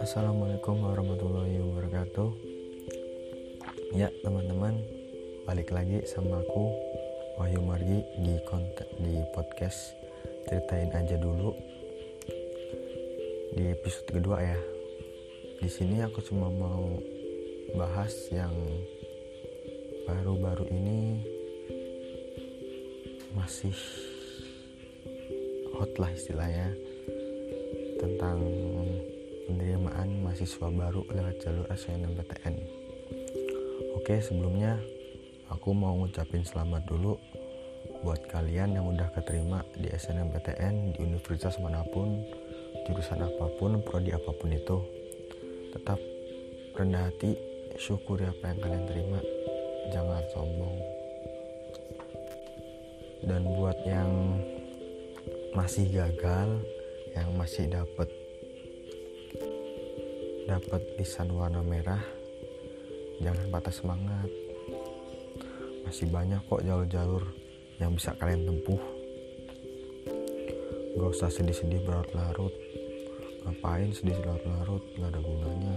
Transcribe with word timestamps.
Assalamualaikum 0.00 0.80
warahmatullahi 0.80 1.60
wabarakatuh. 1.60 2.32
Ya 3.92 4.08
teman-teman 4.24 4.80
Balik 5.44 5.68
lagi 5.68 6.00
sama 6.08 6.40
aku 6.40 6.72
Wahyu 7.36 7.60
Margi 7.60 8.00
di, 8.24 8.40
konten, 8.48 8.88
di 8.96 9.20
podcast. 9.36 9.92
Ceritain 10.48 10.88
aja 10.96 11.20
dulu 11.20 11.52
Di 13.52 13.68
episode 13.68 14.16
kedua 14.16 14.40
ya. 14.40 14.56
Di 15.60 15.68
sini 15.68 16.00
aku 16.00 16.24
cuma 16.24 16.48
mau 16.48 16.88
bahas 17.76 18.32
yang 18.32 18.56
baru-baru 20.08 20.72
ini 20.72 21.20
masih 23.36 23.76
hot 25.74 25.92
lah 25.98 26.10
istilahnya 26.14 26.70
tentang 27.98 28.38
penerimaan 29.50 30.24
mahasiswa 30.24 30.68
baru 30.70 31.02
lewat 31.10 31.36
jalur 31.42 31.66
SNMPTN. 31.72 32.54
Oke, 33.98 34.20
sebelumnya 34.20 34.80
aku 35.50 35.76
mau 35.76 35.94
ngucapin 35.98 36.44
selamat 36.44 36.84
dulu 36.88 37.16
buat 38.04 38.20
kalian 38.28 38.76
yang 38.76 38.86
udah 38.88 39.08
keterima 39.16 39.64
di 39.76 39.88
SNMPTN 39.88 40.96
di 40.96 40.98
universitas 41.00 41.56
mana 41.60 41.84
pun, 41.88 42.20
jurusan 42.88 43.24
apa 43.24 43.46
pun, 43.56 43.80
prodi 43.80 44.12
apa 44.12 44.30
pun 44.36 44.52
itu. 44.52 44.78
Tetap 45.72 45.98
rendah 46.76 47.08
hati, 47.08 47.36
syukuri 47.80 48.28
apa 48.28 48.52
yang 48.52 48.58
kalian 48.60 48.84
terima, 48.88 49.20
jangan 49.92 50.24
sombong. 50.32 50.76
Dan 53.24 53.40
buat 53.56 53.78
yang 53.88 54.10
masih 55.54 55.86
gagal 55.86 56.66
yang 57.14 57.30
masih 57.38 57.70
dapat 57.70 58.10
dapat 60.50 60.82
lisan 60.98 61.30
warna 61.30 61.62
merah 61.62 62.02
jangan 63.22 63.46
patah 63.54 63.70
semangat. 63.70 64.28
Masih 65.86 66.10
banyak 66.10 66.42
kok 66.50 66.64
jalur-jalur 66.66 67.24
yang 67.78 67.94
bisa 67.94 68.10
kalian 68.18 68.50
tempuh. 68.50 68.82
Gak 70.98 71.10
usah 71.14 71.30
sedih-sedih 71.30 71.86
berlarut-larut. 71.86 72.54
Ngapain 73.46 73.94
sedih 73.94 74.18
larut-larut 74.26 74.82
gak 74.98 75.10
ada 75.14 75.20
gunanya. 75.22 75.76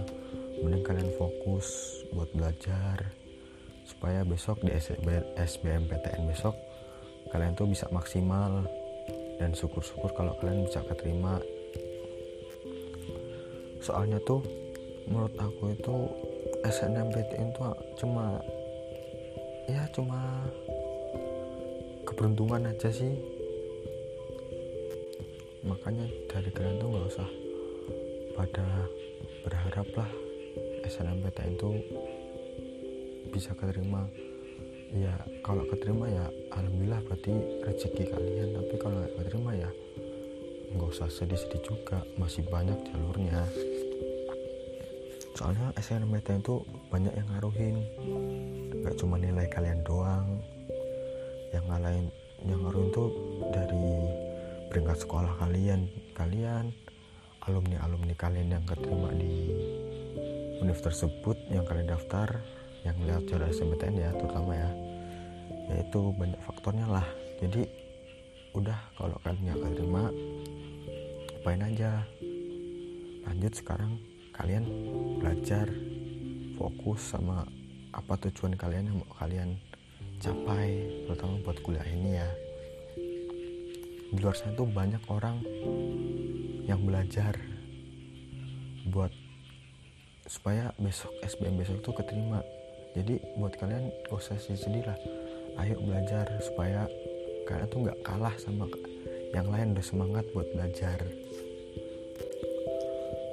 Mending 0.58 0.82
kalian 0.82 1.10
fokus 1.14 2.02
buat 2.10 2.30
belajar. 2.34 3.14
Supaya 3.86 4.26
besok 4.26 4.58
di 4.66 4.74
SBMPTN 5.38 6.26
besok 6.26 6.58
kalian 7.28 7.52
tuh 7.52 7.68
bisa 7.68 7.84
maksimal 7.92 8.64
dan 9.38 9.54
syukur-syukur 9.54 10.10
kalau 10.12 10.34
kalian 10.42 10.66
bisa 10.66 10.82
keterima. 10.84 11.38
Soalnya 13.78 14.18
tuh 14.26 14.42
menurut 15.08 15.32
aku 15.38 15.72
itu 15.72 15.96
SNMPTN 16.66 17.54
itu 17.54 17.62
cuma 18.02 18.42
ya 19.70 19.86
cuma 19.94 20.44
keberuntungan 22.04 22.68
aja 22.68 22.90
sih. 22.90 23.14
Makanya 25.64 26.10
dari 26.26 26.50
kalian 26.50 26.82
tuh 26.82 26.88
nggak 26.90 27.08
usah 27.14 27.28
pada 28.34 28.66
berharap 29.46 29.88
lah 29.94 30.10
SNMPTN 30.84 31.54
itu 31.54 31.70
bisa 33.30 33.54
keterima 33.54 34.08
ya 34.92 35.14
kalau 35.44 35.64
keterima 35.68 36.08
ya 36.08 36.24
alhamdulillah 36.52 37.00
berarti 37.04 37.32
rezeki 37.64 38.04
kalian. 38.12 38.48
Tapi 38.56 38.74
kalau 38.80 38.94
nggak 39.00 39.14
keterima 39.20 39.50
ya 39.56 39.70
nggak 40.74 40.88
usah 40.88 41.08
sedih-sedih 41.08 41.62
juga. 41.64 42.04
Masih 42.16 42.44
banyak 42.48 42.76
jalurnya. 42.88 43.44
Soalnya 45.36 45.70
SNMPTN 45.78 46.42
itu 46.42 46.64
banyak 46.90 47.14
yang 47.14 47.28
ngaruhin. 47.34 47.76
Nggak 48.82 48.94
cuma 48.98 49.16
nilai 49.20 49.46
kalian 49.48 49.80
doang. 49.86 50.42
Yang 51.54 51.64
ngalahin 51.70 52.06
yang 52.44 52.60
ngaruhin 52.64 52.90
tuh 52.90 53.08
dari 53.54 53.88
peringkat 54.72 55.04
sekolah 55.04 55.32
kalian. 55.40 55.86
Kalian 56.16 56.74
alumni 57.48 57.80
alumni 57.80 58.12
kalian 58.12 58.52
yang 58.52 58.64
keterima 58.68 59.08
di 59.16 59.48
universitas 60.60 61.00
tersebut 61.06 61.38
yang 61.48 61.64
kalian 61.64 61.88
daftar 61.88 62.44
yang 62.86 62.96
lewat 63.02 63.24
jalur 63.26 63.48
SNMPTN 63.50 63.94
ya 63.98 64.10
terutama 64.14 64.52
ya 64.54 64.70
yaitu 65.68 66.00
banyak 66.16 66.40
faktornya 66.42 66.86
lah. 66.88 67.06
Jadi 67.38 67.68
udah 68.56 68.78
kalau 68.96 69.16
kalian 69.22 69.54
nggak 69.54 69.74
terima 69.76 70.02
apain 71.40 71.62
aja? 71.62 72.02
Lanjut 73.28 73.52
sekarang 73.52 74.00
kalian 74.32 74.64
belajar 75.20 75.68
fokus 76.56 77.12
sama 77.12 77.44
apa 77.92 78.14
tujuan 78.28 78.56
kalian 78.56 78.88
yang 78.90 78.98
mau 79.00 79.12
kalian 79.20 79.58
capai 80.18 81.04
terutama 81.06 81.38
buat 81.44 81.58
kuliah 81.62 81.86
ini 81.86 82.18
ya. 82.18 82.28
Di 84.08 84.18
luar 84.24 84.32
sana 84.32 84.56
tuh 84.56 84.64
banyak 84.64 85.04
orang 85.12 85.44
yang 86.64 86.80
belajar 86.80 87.36
buat 88.88 89.12
supaya 90.24 90.72
besok 90.80 91.12
SBM 91.24 91.60
besok 91.60 91.80
tuh 91.84 91.96
keterima 91.96 92.40
jadi 92.98 93.14
buat 93.38 93.54
kalian 93.54 93.94
gak 94.10 94.18
usah 94.18 94.34
sedih 94.42 94.82
lah. 94.82 94.98
Ayo 95.62 95.78
belajar 95.78 96.26
supaya 96.42 96.90
kalian 97.46 97.70
tuh 97.70 97.80
nggak 97.86 97.98
kalah 98.02 98.34
sama 98.42 98.66
yang 99.30 99.46
lain. 99.50 99.74
Udah 99.74 99.86
semangat 99.86 100.26
buat 100.34 100.46
belajar. 100.50 100.98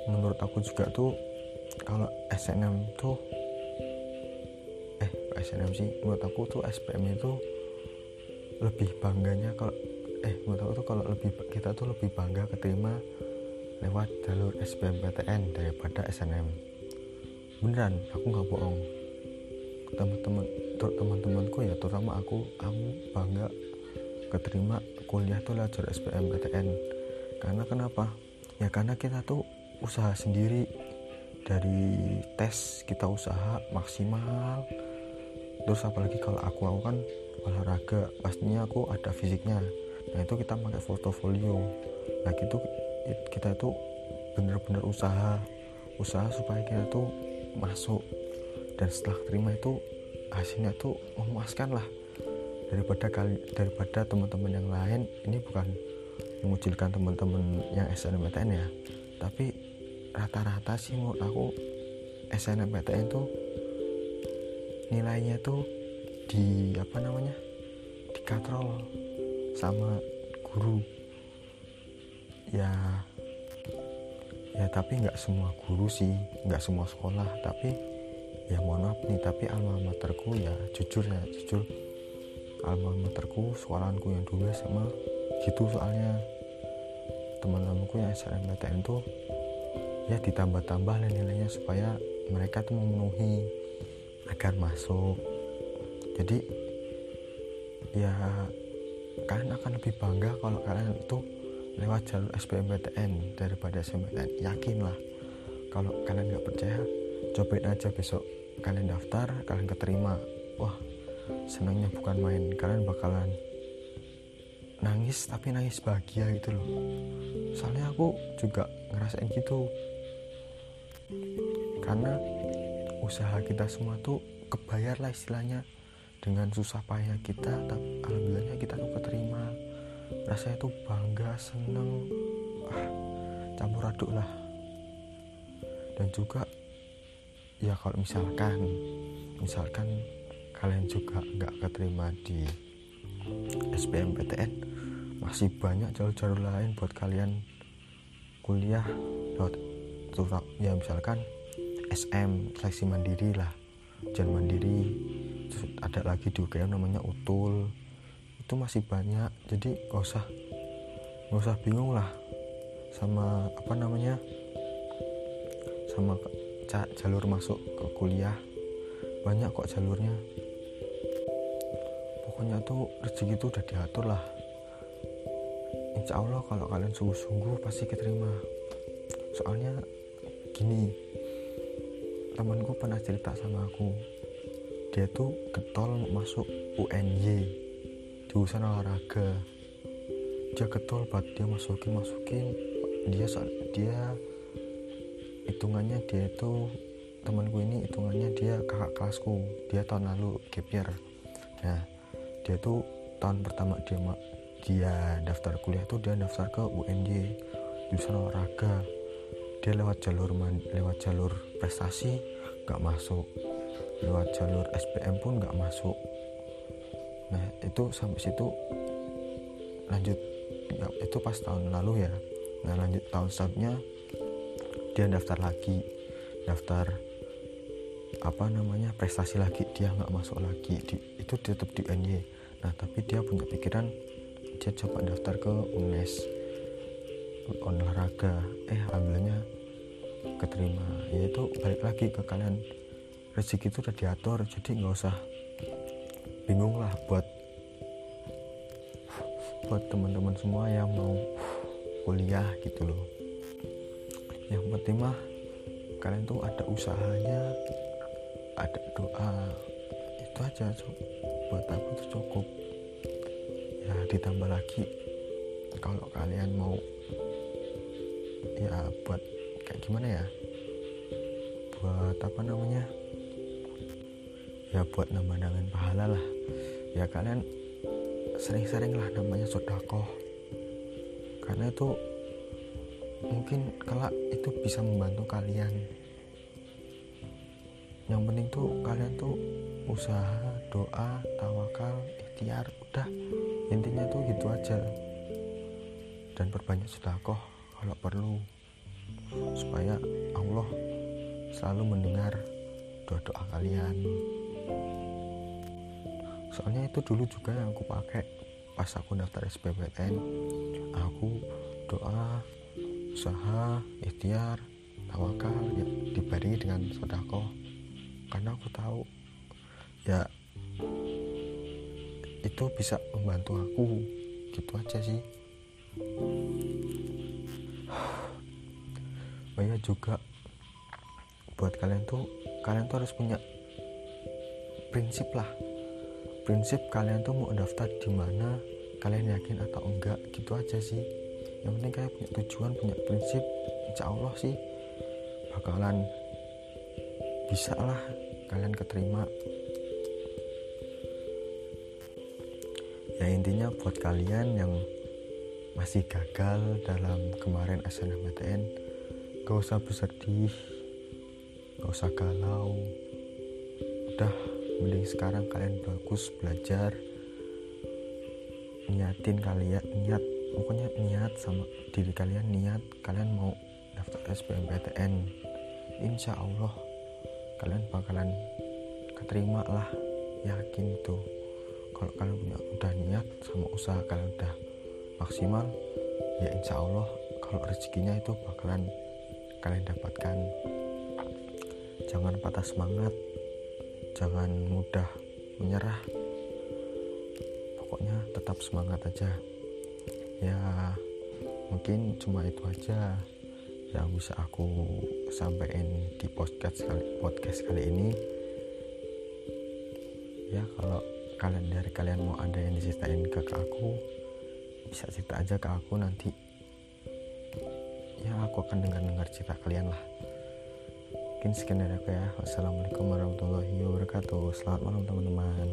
Menurut 0.05 0.37
aku 0.37 0.61
juga 0.61 0.85
tuh 0.93 1.17
kalau 1.81 2.05
SNM 2.29 2.93
tuh 3.01 3.17
eh 5.01 5.11
SNM 5.41 5.71
sih. 5.73 5.89
Menurut 6.05 6.21
aku 6.21 6.45
tuh 6.45 6.61
SPM 6.69 7.17
itu 7.17 7.33
lebih 8.61 8.89
bangganya 9.01 9.51
kalau 9.57 9.73
eh 10.23 10.33
menurut 10.45 10.61
aku 10.61 10.73
tuh 10.81 10.85
kalau 10.85 11.03
lebih 11.09 11.31
kita 11.49 11.73
tuh 11.73 11.91
lebih 11.91 12.09
bangga 12.13 12.47
keterima 12.53 12.97
lewat 13.83 14.07
jalur 14.23 14.55
SBMPTN 14.57 15.51
daripada 15.51 16.07
SNM 16.07 16.47
beneran 17.59 17.99
aku 18.15 18.25
nggak 18.31 18.47
bohong 18.47 18.79
teman-teman 19.95 20.45
teman-temanku 20.75 21.63
ya 21.63 21.73
terutama 21.79 22.19
aku 22.19 22.43
aku 22.59 22.85
bangga 23.15 23.47
keterima 24.29 24.83
kuliah 25.07 25.39
tuh 25.41 25.55
lewat 25.55 25.71
jalur 25.71 25.89
SBMPTN 25.95 26.67
karena 27.45 27.63
kenapa? 27.67 28.09
Ya 28.57 28.71
karena 28.71 28.95
kita 28.95 29.21
tuh 29.21 29.43
usaha 29.83 30.09
sendiri. 30.15 30.65
Dari 31.45 32.17
tes 32.41 32.81
kita 32.89 33.05
usaha 33.05 33.61
maksimal. 33.69 34.65
Terus 35.61 35.85
apalagi 35.85 36.17
kalau 36.17 36.41
aku 36.41 36.61
aku 36.65 36.79
kan 36.81 36.97
olahraga 37.45 38.09
pastinya 38.25 38.65
aku 38.65 38.89
ada 38.89 39.13
fisiknya. 39.13 39.61
Nah 40.17 40.25
itu 40.25 40.33
kita 40.41 40.57
pakai 40.57 40.81
portofolio. 40.81 41.61
Nah 42.25 42.33
gitu 42.33 42.57
kita 43.29 43.53
itu 43.53 43.69
bener-bener 44.33 44.81
usaha. 44.81 45.37
Usaha 46.01 46.25
supaya 46.33 46.65
kita 46.65 46.89
tuh 46.89 47.05
masuk 47.53 48.01
dan 48.75 48.89
setelah 48.91 49.19
terima 49.27 49.55
itu 49.55 49.79
hasilnya 50.31 50.75
tuh 50.75 50.99
memuaskan 51.15 51.75
lah. 51.75 51.87
Daripada 52.65 53.07
kali 53.07 53.37
daripada 53.53 54.03
teman-teman 54.03 54.51
yang 54.51 54.67
lain 54.67 55.01
ini 55.23 55.37
bukan 55.39 55.69
mengucilkan 56.43 56.91
teman-teman 56.91 57.63
yang 57.71 57.87
SNMPTN 57.93 58.49
ya. 58.51 58.67
Tapi 59.21 59.53
rata-rata 60.11 60.75
sih 60.75 60.97
menurut 60.97 61.21
aku 61.21 61.45
SNMPTN 62.33 63.05
tuh 63.07 63.25
nilainya 64.91 65.39
tuh 65.39 65.63
di 66.25 66.73
apa 66.75 66.97
namanya 66.99 67.35
dikatrol 68.11 68.81
sama 69.55 70.01
guru. 70.43 70.81
Ya 72.51 72.71
ya 74.55 74.71
tapi 74.71 75.03
nggak 75.03 75.19
semua 75.19 75.51
guru 75.67 75.87
sih 75.87 76.11
nggak 76.43 76.59
semua 76.59 76.89
sekolah. 76.89 77.29
Tapi 77.45 77.94
ya 78.45 78.61
mohon 78.61 78.85
maaf 78.85 78.99
nih 79.09 79.17
tapi 79.21 79.49
alma 79.49 79.81
materku 79.81 80.37
ya 80.37 80.53
jujur 80.73 81.05
ya 81.05 81.21
jujur. 81.33 81.63
Alma 82.65 82.93
materku 82.97 83.53
sekolahanku 83.57 84.09
yang 84.09 84.25
dulu 84.25 84.49
sama 84.53 84.89
gitu 85.45 85.69
soalnya. 85.69 86.17
Teman-temanku 87.41 88.01
yang 88.01 88.09
SNMPTN 88.13 88.81
tuh 88.81 89.05
ya 90.09 90.17
ditambah-tambah 90.17 90.95
nilainya 91.09 91.45
supaya 91.45 91.93
mereka 92.33 92.65
tuh 92.65 92.73
memenuhi 92.73 93.45
agar 94.29 94.57
masuk. 94.57 95.17
Jadi 96.17 96.41
ya 97.93 98.11
kalian 99.29 99.53
akan 99.55 99.71
lebih 99.77 99.93
bangga 100.01 100.31
kalau 100.41 100.59
kalian 100.65 100.97
itu 100.97 101.17
lewat 101.79 102.01
jalur 102.07 102.31
SBMPTN 102.33 103.35
daripada 103.35 103.83
SBMPTN 103.83 104.31
yakin 104.41 104.77
lah 104.83 104.97
kalau 105.71 105.91
kalian 106.07 106.31
nggak 106.31 106.45
percaya 106.47 106.79
cobain 107.33 107.65
aja 107.65 107.89
besok 107.89 108.21
kalian 108.61 108.91
daftar 108.91 109.31
kalian 109.49 109.67
keterima. 109.67 110.19
Wah 110.61 110.75
senangnya 111.49 111.89
bukan 111.89 112.17
main. 112.21 112.43
Kalian 112.53 112.85
bakalan 112.85 113.29
nangis 114.83 115.25
tapi 115.25 115.49
nangis 115.49 115.81
bahagia 115.81 116.29
gitu 116.35 116.53
loh. 116.53 116.67
Soalnya 117.57 117.89
aku 117.89 118.13
juga 118.37 118.69
ngerasain 118.93 119.29
gitu. 119.33 119.65
Karena 121.81 122.17
usaha 123.01 123.37
kita 123.41 123.65
semua 123.69 123.97
tuh 124.01 124.21
kebayar 124.49 124.97
lah 125.01 125.09
istilahnya. 125.09 125.65
Dengan 126.21 126.49
susah 126.49 126.81
payah 126.89 127.21
kita 127.21 127.53
tapi 127.69 128.01
alhamdulillahnya 128.01 128.57
kita 128.57 128.75
tuh 128.77 128.91
keterima. 128.97 129.45
Rasanya 130.25 130.57
tuh 130.57 130.71
bangga 130.85 131.31
seneng. 131.37 132.09
Ah, 132.69 132.89
campur 133.57 133.85
aduk 133.85 134.09
lah. 134.09 134.25
Dan 135.95 136.09
juga 136.11 136.41
ya 137.65 137.73
kalau 137.81 137.97
misalkan 137.97 138.61
misalkan 139.41 139.87
kalian 140.53 140.85
juga 140.85 141.17
nggak 141.17 141.53
keterima 141.65 142.13
di 142.21 142.45
SBMPTN 143.73 144.51
masih 145.17 145.49
banyak 145.57 145.89
jalur-jalur 145.97 146.37
lain 146.45 146.77
buat 146.77 146.93
kalian 146.93 147.41
kuliah 148.45 148.85
lewat 149.35 149.57
ya 150.61 150.77
misalkan 150.77 151.17
SM 151.89 152.53
seleksi 152.53 152.85
mandiri 152.85 153.33
lah 153.33 153.49
ujian 154.05 154.29
mandiri. 154.29 154.79
Ada 155.81 156.03
lagi 156.03 156.29
di 156.29 156.39
UGM 156.43 156.75
namanya 156.75 156.99
utul. 157.01 157.69
Itu 158.41 158.53
masih 158.59 158.85
banyak 158.85 159.31
jadi 159.49 159.73
gak 159.89 160.01
usah 160.05 160.25
gak 161.33 161.41
usah 161.41 161.55
bingung 161.65 161.97
lah 161.97 162.05
sama 162.93 163.49
apa 163.49 163.73
namanya 163.73 164.15
sama 165.89 166.13
jalur 166.69 167.23
masuk 167.29 167.57
ke 167.57 167.85
kuliah. 167.97 168.35
Banyak 169.21 169.53
kok 169.53 169.69
jalurnya. 169.69 170.13
Pokoknya 172.25 172.57
tuh 172.65 172.89
rezeki 173.01 173.37
itu 173.37 173.45
udah 173.49 173.63
diatur 173.65 174.05
lah. 174.05 174.21
Insya 175.95 176.19
Allah 176.21 176.43
kalau 176.45 176.67
kalian 176.69 176.93
sungguh-sungguh 176.93 177.61
pasti 177.63 177.89
keterima. 177.89 178.29
Soalnya 179.33 179.73
gini 180.53 180.91
temanku 182.35 182.75
pernah 182.75 182.99
cerita 182.99 183.33
sama 183.33 183.65
aku. 183.65 183.89
Dia 184.93 185.07
tuh 185.11 185.33
getol 185.55 186.07
masuk 186.11 186.45
UNY 186.77 187.49
jurusan 188.29 188.67
olahraga. 188.67 189.39
Dia 190.55 190.67
getol 190.67 191.07
buat 191.07 191.25
dia 191.35 191.47
masukin 191.47 191.95
masukin 191.95 192.51
dia 193.05 193.27
dia 193.71 193.97
hitungannya 195.45 196.01
dia 196.09 196.27
itu 196.29 196.69
temanku 197.25 197.57
ini 197.61 197.85
hitungannya 197.89 198.29
dia 198.37 198.61
kakak 198.65 198.91
kelasku. 198.93 199.41
Dia 199.69 199.81
tahun 199.85 200.13
lalu 200.13 200.37
gap 200.53 200.69
nah 201.65 201.81
dia 202.45 202.61
tuh 202.61 202.85
tahun 203.17 203.41
pertama 203.41 203.73
dia 203.89 203.97
dia 204.61 204.93
daftar 205.25 205.57
kuliah 205.65 205.81
tuh 205.89 205.97
dia 205.97 206.13
daftar 206.13 206.45
ke 206.53 206.61
UNJ 206.61 207.09
jurusan 207.89 208.17
olahraga. 208.17 208.85
Dia 209.65 209.73
lewat 209.73 209.97
jalur 210.05 210.29
lewat 210.73 210.97
jalur 211.01 211.33
prestasi 211.57 212.21
nggak 212.69 212.81
masuk. 212.81 213.25
Lewat 214.05 214.29
jalur 214.37 214.65
SPM 214.73 215.17
pun 215.21 215.41
nggak 215.41 215.57
masuk. 215.57 215.97
Nah 217.33 217.45
itu 217.65 217.89
sampai 217.89 218.21
situ 218.21 218.47
lanjut 219.89 220.17
ya, 220.69 220.87
itu 221.01 221.17
pas 221.21 221.37
tahun 221.37 221.73
lalu 221.73 222.05
ya. 222.05 222.13
Nah 222.65 222.73
lanjut 222.77 223.01
tahun 223.09 223.29
selanjutnya 223.33 223.73
dia 224.95 225.05
daftar 225.11 225.37
lagi 225.37 225.83
daftar 226.47 226.87
apa 228.23 228.45
namanya 228.47 228.95
prestasi 228.95 229.37
lagi 229.37 229.67
dia 229.75 229.91
nggak 229.91 230.09
masuk 230.09 230.39
lagi 230.39 230.79
di, 230.81 230.95
itu 231.19 231.35
tetap 231.35 231.67
di 231.75 231.83
UNY 231.83 232.23
nah 232.63 232.71
tapi 232.73 233.03
dia 233.03 233.19
punya 233.21 233.43
pikiran 233.43 233.85
dia 234.57 234.71
coba 234.71 235.03
daftar 235.03 235.35
ke 235.35 235.51
UNES 235.51 236.35
olahraga. 237.61 238.41
Eh 238.71 238.79
alhamdulillahnya 238.89 239.37
keterima. 240.41 240.85
Yaitu 241.13 241.51
balik 241.61 241.81
lagi 241.85 242.05
ke 242.09 242.21
kalian. 242.25 242.57
Rezeki 243.35 243.67
itu 243.67 243.79
udah 243.83 243.95
diatur 243.95 244.37
jadi 244.47 244.69
nggak 244.79 244.95
usah 244.95 245.15
bingung 246.47 246.79
lah 246.79 246.93
buat 247.11 247.25
buat 249.67 249.83
teman-teman 249.91 250.31
semua 250.39 250.71
yang 250.71 250.87
mau 250.95 251.19
kuliah 252.07 252.47
gitu 252.63 252.85
loh 252.87 253.01
yang 254.49 254.63
penting 254.69 255.01
mah 255.01 255.17
kalian 255.97 256.23
tuh 256.29 256.39
ada 256.45 256.63
usahanya 256.69 257.41
ada 258.55 258.79
doa. 258.95 259.31
Itu 260.21 260.39
aja 260.43 260.67
buat 261.49 261.65
aku 261.67 261.89
tuh 262.03 262.07
cukup. 262.19 262.45
Ya 263.85 263.95
ditambah 264.09 264.49
lagi 264.49 264.83
kalau 265.81 266.07
kalian 266.13 266.55
mau 266.57 266.75
ya 268.57 268.89
buat 269.03 269.21
kayak 269.67 269.81
gimana 269.83 270.07
ya? 270.21 270.25
Buat 271.77 272.17
apa 272.21 272.39
namanya? 272.41 272.83
Ya 274.73 274.81
buat 274.91 275.07
nambah-nambahin 275.11 275.69
pahala 275.71 276.05
lah. 276.17 276.25
Ya 276.95 277.05
kalian 277.07 277.43
sering-sering 278.39 278.95
lah 278.95 279.07
namanya 279.15 279.47
sodakoh. 279.47 280.05
Karena 281.45 281.69
itu 281.69 281.93
mungkin 283.29 283.73
kelak 283.81 284.13
itu 284.33 284.49
bisa 284.61 284.81
membantu 284.81 285.23
kalian. 285.29 285.73
Yang 288.05 288.21
penting 288.29 288.47
tuh 288.53 288.67
kalian 288.85 289.13
tuh 289.17 289.35
usaha 289.89 290.39
doa 290.69 291.21
tawakal 291.41 291.95
ikhtiar 292.21 292.65
udah. 292.89 293.07
Intinya 293.73 294.05
tuh 294.13 294.21
gitu 294.29 294.45
aja. 294.49 294.77
Dan 296.37 296.51
perbanyak 296.53 296.89
sedekah 296.89 297.41
kalau 297.81 297.95
perlu. 298.01 298.35
Supaya 299.57 299.97
Allah 300.37 300.67
selalu 301.55 301.83
mendengar 301.97 302.33
doa-doa 303.09 303.43
kalian. 303.53 303.95
Soalnya 306.53 306.87
itu 306.87 306.99
dulu 307.03 307.27
juga 307.27 307.51
yang 307.51 307.75
aku 307.75 307.83
pakai 307.83 308.23
pas 308.75 308.91
aku 308.99 309.15
daftar 309.15 309.47
SBMPTN 309.47 310.15
aku 310.99 311.39
doa 311.87 312.43
usaha 313.15 313.79
ikhtiar 314.03 314.59
tawakal 315.07 315.55
ya 315.79 315.87
dibarengi 316.11 316.67
dengan 316.67 316.83
sodako 316.91 317.47
karena 318.27 318.51
aku 318.51 318.67
tahu 318.75 318.99
ya 320.03 320.27
itu 322.45 322.63
bisa 322.75 322.99
membantu 323.15 323.55
aku. 323.57 323.87
Gitu 324.51 324.71
aja 324.75 324.99
sih. 324.99 325.19
Banyak 329.55 329.79
juga 329.87 330.19
buat 331.55 331.71
kalian 331.79 332.03
tuh 332.03 332.27
kalian 332.67 332.91
tuh 332.91 332.99
harus 332.99 333.15
punya 333.15 333.39
prinsip 334.91 335.31
lah. 335.31 335.47
Prinsip 336.43 336.91
kalian 336.91 337.23
tuh 337.25 337.33
mau 337.33 337.49
daftar 337.55 337.87
di 337.87 338.11
mana 338.11 338.59
kalian 338.99 339.33
yakin 339.39 339.63
atau 339.65 339.81
enggak 339.87 340.19
gitu 340.35 340.51
aja 340.55 340.77
sih 340.77 341.24
yang 341.65 341.73
penting 341.81 341.93
kalian 341.97 342.13
punya 342.13 342.29
tujuan 342.37 342.71
punya 342.77 342.95
prinsip 343.09 343.43
insya 343.89 344.05
Allah 344.05 344.33
sih 344.37 344.53
bakalan 345.49 346.05
bisa 347.49 347.73
lah 347.73 347.97
kalian 348.53 348.73
keterima. 348.77 349.25
Ya 353.17 353.31
intinya 353.31 353.71
buat 353.81 353.97
kalian 353.97 354.59
yang 354.59 354.73
masih 355.73 356.05
gagal 356.05 356.83
dalam 356.85 357.33
kemarin 357.41 357.81
SNMPTN 357.87 358.61
gak 359.47 359.57
usah 359.57 359.81
bersedih 359.81 360.53
gak 361.81 361.89
usah 361.89 362.11
galau. 362.13 362.77
Udah 364.13 364.33
mending 364.83 365.07
sekarang 365.07 365.49
kalian 365.49 365.81
bagus 365.81 366.29
belajar 366.37 366.93
niatin 368.85 369.41
kalian 369.41 369.81
niat 370.03 370.34
pokoknya 370.55 370.87
niat 370.95 371.33
sama 371.37 371.67
diri 371.91 372.15
kalian 372.15 372.47
niat 372.49 372.81
kalian 373.03 373.35
mau 373.35 373.51
daftar 373.99 374.31
SBMPTN 374.31 375.13
insya 375.99 376.35
Allah 376.35 376.71
kalian 377.59 377.83
bakalan 377.91 378.29
keterima 379.15 379.63
lah 379.67 379.87
yakin 380.45 380.93
tuh. 381.01 381.21
Kalau 381.95 382.11
kalian 382.19 382.37
punya 382.43 382.57
udah 382.59 382.91
niat 383.07 383.25
sama 383.47 383.65
usaha 383.71 383.99
kalian 384.11 384.29
udah 384.35 384.53
maksimal 385.23 385.65
ya 386.43 386.49
insya 386.51 386.75
Allah 386.75 387.07
kalau 387.39 387.63
rezekinya 387.63 388.19
itu 388.19 388.35
bakalan 388.43 388.83
kalian 389.63 389.87
dapatkan. 389.87 390.37
Jangan 392.11 392.35
patah 392.43 392.65
semangat 392.67 393.13
jangan 394.19 394.51
mudah 394.67 395.07
menyerah. 395.57 395.99
Pokoknya 397.79 398.17
tetap 398.35 398.59
semangat 398.59 398.99
aja 399.07 399.31
ya 400.43 400.59
mungkin 401.71 402.15
cuma 402.19 402.43
itu 402.43 402.61
aja 402.67 403.15
yang 403.95 404.11
bisa 404.11 404.35
aku 404.35 404.67
sampaikan 405.31 405.87
di 406.19 406.27
podcast 406.27 406.83
kali 406.83 407.03
podcast 407.23 407.63
kali 407.63 407.81
ini. 407.87 408.09
Ya 410.51 410.63
kalau 410.75 410.99
kalian 411.39 411.71
dari 411.71 411.91
kalian 411.91 412.19
mau 412.27 412.35
ada 412.39 412.59
yang 412.59 412.75
diceritain 412.75 413.23
ke 413.27 413.39
aku 413.39 413.95
bisa 414.91 415.07
cerita 415.11 415.39
aja 415.39 415.55
ke 415.55 415.67
aku 415.71 415.95
nanti. 415.95 416.29
Ya 418.19 418.35
aku 418.43 418.67
akan 418.67 418.83
dengar-dengar 418.83 419.27
cerita 419.31 419.55
kalian 419.63 419.91
lah. 419.91 420.01
Mungkin 421.39 421.51
sekian 421.55 421.79
dari 421.79 421.95
aku 421.95 422.09
ya. 422.11 422.27
Wassalamualaikum 422.41 423.05
warahmatullahi 423.05 423.79
wabarakatuh. 423.85 424.51
Selamat 424.51 424.81
malam 424.81 425.03
teman-teman 425.07 425.69